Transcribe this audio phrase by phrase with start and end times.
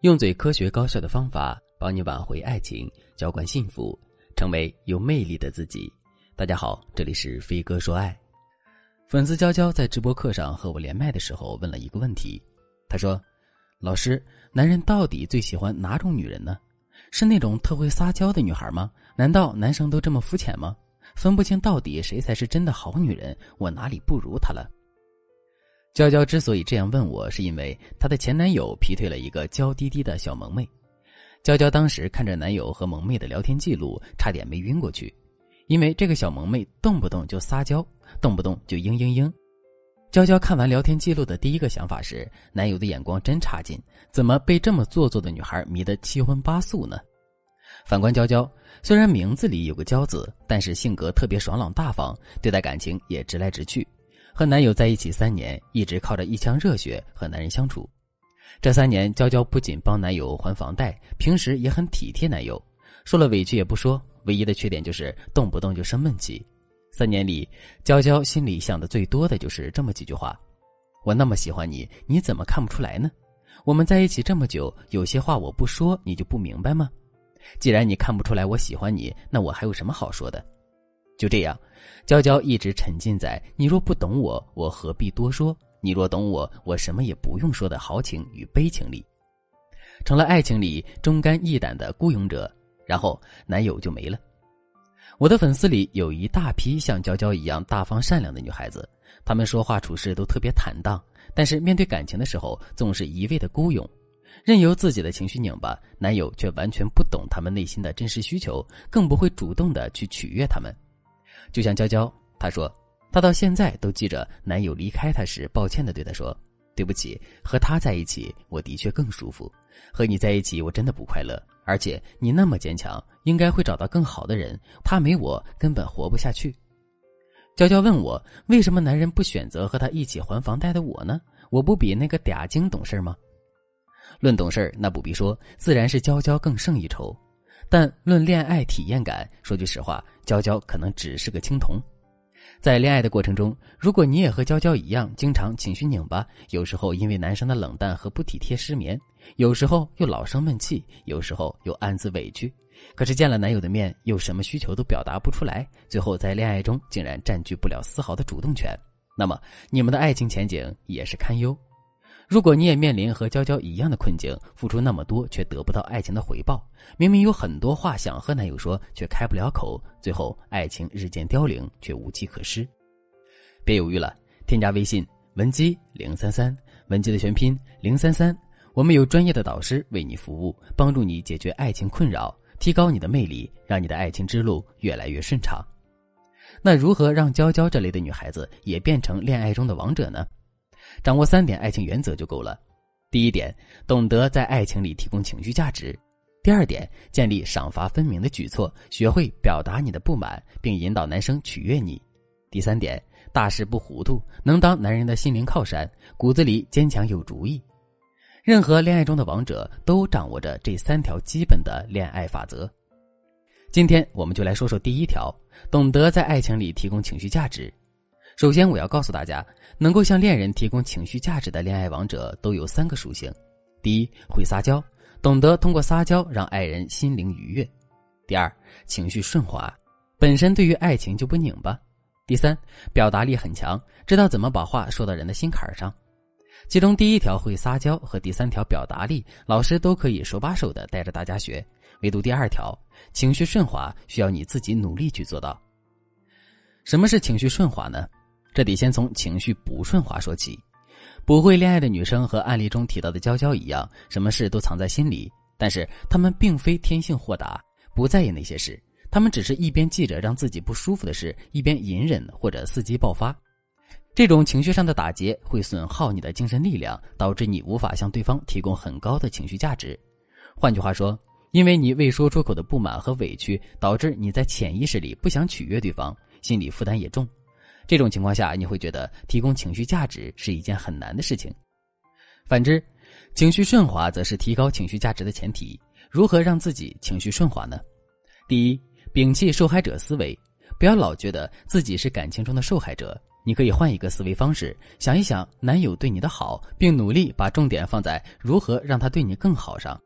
[0.00, 3.98] 用最科学高效的方法帮你挽回爱情，浇灌幸福，
[4.34, 5.92] 成为有魅力的自己。
[6.34, 8.18] 大家好，这里是飞哥说爱。
[9.06, 12.42] 粉丝娇娇在直播课上和我连麦的时候问了一个问题，
[12.88, 13.20] 她说
[13.78, 14.24] ：“老师，
[14.54, 16.56] 男人到底最喜欢哪种女人呢？
[17.10, 18.90] 是那种特会撒娇的女孩吗？
[19.16, 20.74] 难道男生都这么肤浅吗？
[21.14, 23.36] 分不清到底谁才是真的好女人？
[23.58, 24.66] 我哪里不如她了？”
[25.92, 30.68] 娇娇之所以这样问我，是因为她的前男友劈腿了一个娇滴滴的小萌妹。
[31.42, 35.12] 娇娇当时看着男友和萌妹的聊天记录，差点没晕过去，
[35.66, 37.84] 因为这个小萌妹动不动就撒娇，
[38.20, 39.32] 动不动就嘤嘤嘤。
[40.12, 43.80] 娇娇看完聊天记录的第一个想法是：男友的眼光真差劲，
[44.12, 46.98] 怎么被这么做作的女孩迷得七荤八素呢？
[47.86, 48.50] 反观娇娇，
[48.82, 53.86] 虽然名字里有个“娇”字，但是性格特别爽朗大方，对待感情也直来直去。
[54.40, 57.86] 和男友在一起三年，一直靠着一腔热血和男人相处。
[58.62, 62.58] 这三年，娇娇不仅帮男友还房贷，平时也很体贴男友，
[63.04, 64.00] 受了委屈也不说。
[64.24, 66.42] 唯一的缺点就是动不动就生闷气。
[66.90, 67.46] 三年里，
[67.84, 70.34] 娇娇心里想的最多的就是这么几句话
[71.04, 73.10] ：“我那么喜欢你，你怎么看不出来呢？
[73.66, 76.88] 我们在一起这么久，有些话我不说，你就不明白吗？
[77.58, 80.42] 既然你看不出来我喜欢你，那我还有什么好说的？”
[81.20, 81.54] 就这样，
[82.06, 89.04] 娇娇一直沉浸在“你若不懂我，我何必多说；你若懂我，我什么也不用说”的豪情与悲情里，
[90.02, 92.50] 成了爱情里忠肝义胆的孤勇者。
[92.86, 94.18] 然后男友就没了。
[95.18, 98.88] 我的粉丝里有一大批像娇娇一样大方善良的女孩子，
[99.22, 100.98] 她们说话处事都特别坦荡，
[101.34, 103.86] 但是面对感情的时候总是一味的孤勇，
[104.42, 110.74] 任由自己的情绪拧巴，男友却完全不懂她们内心的真实需求，更不会主动的去取悦她们。
[111.52, 112.72] 就像娇娇，她说，
[113.12, 116.36] 她到现在都记着男友离开她时，抱歉的对她说
[116.76, 119.50] ：“对不起，和他在一起，我的确更舒服。
[119.92, 121.40] 和你在一起，我真的不快乐。
[121.64, 124.58] 而且你那么坚强，应该会找到更好的人。
[124.82, 126.54] 他没我，根本活不下去。”
[127.56, 131.20] 娇娇问我，为什么男人不选择和他一起还房贷的我呢？
[131.50, 133.14] 我不比那个嗲精懂事吗？
[134.20, 137.14] 论懂事，那不必说，自然是娇娇更胜一筹。
[137.70, 141.80] 但论恋爱体验感，说句实话，娇娇可能只是个青铜。
[142.60, 149.00] 在恋爱的过程中，如果你也和娇娇一样，经常情绪拧巴，有时候因为男生的冷淡和不体贴失眠，
[149.36, 152.52] 有时候又老生闷气，有时候又暗自委屈，
[152.96, 158.76] 可是见了男友的面，又什么需求都表达不出来，最后在恋爱中竟然占据不了丝毫的主动权，
[159.16, 161.56] 那么你们的爱情前景也是堪忧。
[162.30, 166.64] 如果你也面临和娇娇一样的困境，付出那么多却得不到爱情的回报，
[166.96, 172.64] 明明有很多话想和男友说却开不了口，最后爱情日渐凋零却无计可施，
[173.64, 174.14] 别犹豫了，
[174.46, 175.04] 添加微信
[175.34, 178.36] 文姬零三三，文姬的全拼零三三，
[178.74, 185.60] 我们有专业的导师为你服务，帮助你解决爱情困扰，提高你的魅力，让你的爱情之路越来越顺畅。
[186.62, 190.24] 那如何让娇娇这类的女孩子也变成恋爱中的王者呢？
[191.02, 192.58] 掌握三点爱情原则就够了。
[193.10, 193.54] 第一点，
[193.86, 195.92] 懂得在爱情里提供情绪价值；
[196.42, 202.00] 第二点，建立赏罚分明的举措，学会表达你的不满，并引导男生取悦你；
[202.50, 203.02] 第三点，
[203.32, 207.60] 大事不糊涂，能当男人的心灵靠山，骨子里坚强有主意。
[208.42, 212.70] 任何恋爱中的王者都掌握着这三条基本的恋爱法则。
[213.70, 215.34] 今天我们就来说说第一条：
[215.70, 217.72] 懂得在爱情里提供情绪价值。
[218.40, 219.46] 首先，我要告诉大家，
[219.76, 223.30] 能够向恋人提供情绪价值的恋爱王者都有三个属性：
[223.82, 224.82] 第一，会撒娇，
[225.20, 227.62] 懂得通过撒娇让爱人心灵愉悦；
[228.26, 228.50] 第二，
[228.86, 229.70] 情绪顺滑，
[230.18, 231.78] 本身对于爱情就不拧巴；
[232.26, 232.56] 第三，
[232.94, 235.92] 表达力很强，知道怎么把话说到人的心坎上。
[236.66, 241.62] 其中第一条会撒娇和第三条表达力，老师都可以手把手的带着大家学，
[242.00, 242.74] 唯独第二条
[243.12, 245.60] 情绪顺滑需要你自己努力去做到。
[246.84, 248.08] 什么是情绪顺滑呢？
[248.52, 250.58] 这得先从情绪不顺滑说起。
[251.24, 255.30] 不会恋爱的女生和案例中提到的娇娇一样，什么事都藏在心里。
[255.56, 257.60] 但是她们并非天性豁达，
[257.94, 258.80] 不在意那些事。
[259.10, 263.36] 她们只是一边记着让自己不舒服的事，一边隐忍或者伺机爆发。
[264.14, 269.98] 这种情绪上的打结会损耗你的精神力量，导致你无法向对方提供很高的情绪价值。
[270.56, 271.18] 换句话说，
[271.52, 277.26] 因为你未说出口的不满和委屈，导致你在潜意识里不想取悦对方，心理负担也重。
[277.90, 281.52] 这种情况下，你会觉得提供情绪价值是一件很难的事情。
[282.46, 282.80] 反之，
[283.34, 285.76] 情绪顺滑则是提高情绪价值的前提。
[286.08, 287.80] 如何让自己情绪顺滑呢？
[288.46, 288.80] 第一，
[289.12, 290.38] 摒弃受害者思维，
[290.78, 300.00] 不要老觉得自己是感情中的受害者，你可以换一个思维方式，想一想男友对你的好，并努力把重点放在如何让他对你更好上。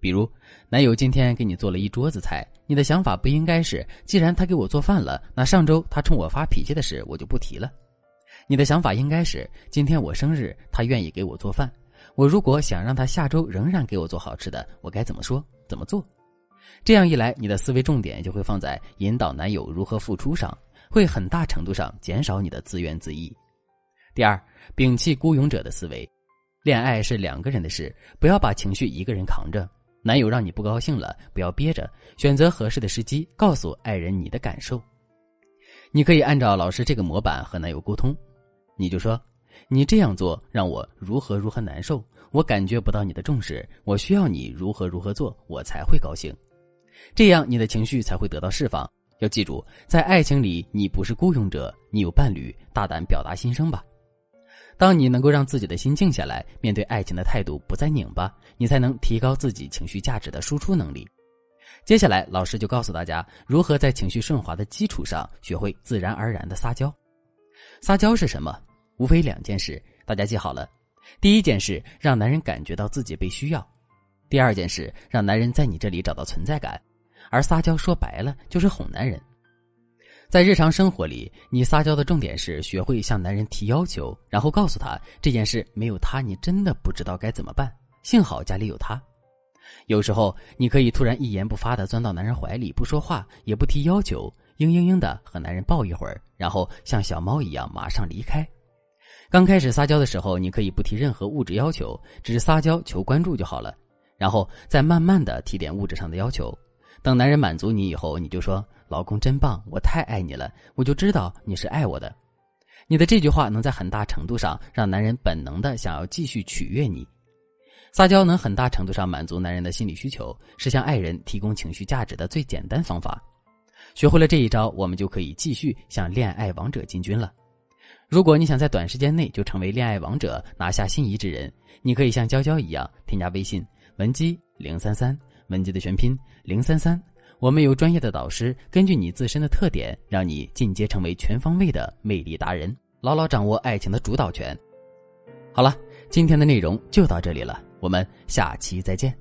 [0.00, 0.28] 比如，
[0.68, 7.70] 男友今天给你做了一桌子菜，你的想法不应该是，既然他给我做饭了，那上周他冲我发脾气的事我就不提了。
[8.46, 11.70] 你的想法应该是，今天我生日，他愿意给我做饭，
[12.16, 16.04] 我如果想让他下周仍然给我做好吃的，我该怎么说，怎么做？
[16.82, 20.56] 这样一来，你的思维重点就会放在引导男友如何付出上，
[20.88, 23.30] 会很大程度上减少你的自怨自艾。
[24.14, 24.40] 第二，
[24.74, 26.08] 摒弃孤勇者的思维，
[26.62, 29.68] 恋爱是两个人的事，不要把情绪一个人扛着。
[30.02, 34.80] 男友让你不高兴了，不要憋着，选择合适的时机告诉爱人你的感受。
[35.92, 38.14] 你可以按照老师这个模板和男友沟通，
[38.76, 39.20] 你就说
[39.68, 46.34] ：“你这样做让我如何如何难受，我感觉不到你的重视，我需要你如何如何做，我才会高兴。”
[47.14, 48.88] 这样你的情绪才会得到释放。
[49.18, 53.84] 要记住，在爱情里，你不是孤勇者，你有伴侣，大胆表达心声吧。
[54.80, 61.06] 当你能够让自己的心静下来，面对爱情的态度不再拧巴，你才能提高自己情绪价值的输出能力。
[61.84, 66.90] 接下来，老师就告诉大家如何在情绪顺滑的基础上学会自然而然的撒娇。
[67.82, 68.58] 撒娇是什么？
[68.96, 70.66] 无非两件事，大家记好了。
[71.20, 73.60] 第一件事，让男人感觉到自己被需要；
[74.30, 76.80] 第二件事，让男人在你这里找到存在感。
[77.30, 79.20] 而撒娇说白了就是哄男人。
[80.30, 87.68] 在日常生活里，你撒娇的重点是学会向男人提要求，然后告诉他这件事没有他你真的不知道该怎么办。
[88.04, 89.02] 幸好家里有他。
[89.88, 98.48] 有时候你可以突然一言不发的钻到男人怀里，不说话也不提要求，嘤嘤嘤的和男人抱一会儿，然后像小猫一样马上离开。
[99.30, 103.76] 刚开始撒娇的时候，你可以不提任何物质要求，只是撒娇求关注就好了，
[104.16, 106.56] 然后再慢慢的提点物质上的要求。
[107.02, 112.12] 等男人满足你以后，你就说：“老公真棒，我太爱你了。”我就知道你是爱我的。
[112.88, 117.06] 你的这句话能在很大程度上让男人本能的想要继续取悦你。
[117.92, 123.22] 撒娇能很大程度上满足男人的心理需求，是向爱人提供情绪价值的最简单方法。
[123.94, 127.32] 学会了这一招，我们就可以继续向恋爱王者进军了。
[128.08, 133.64] 如果你想在短时间内就成为恋爱王者，拿下心仪之人，你可以像娇娇一样添加微信
[133.98, 135.16] 文姬零三三。
[135.48, 137.00] 文姬的全拼零三三，
[137.40, 144.54] 我们有专业的导师，根据你自身的特点，让你进阶成为全方位的魅力达人，牢牢掌握爱情的主导权。
[145.50, 145.74] 好了，
[146.10, 149.16] 今天的内容就到这里了，我们下期再见。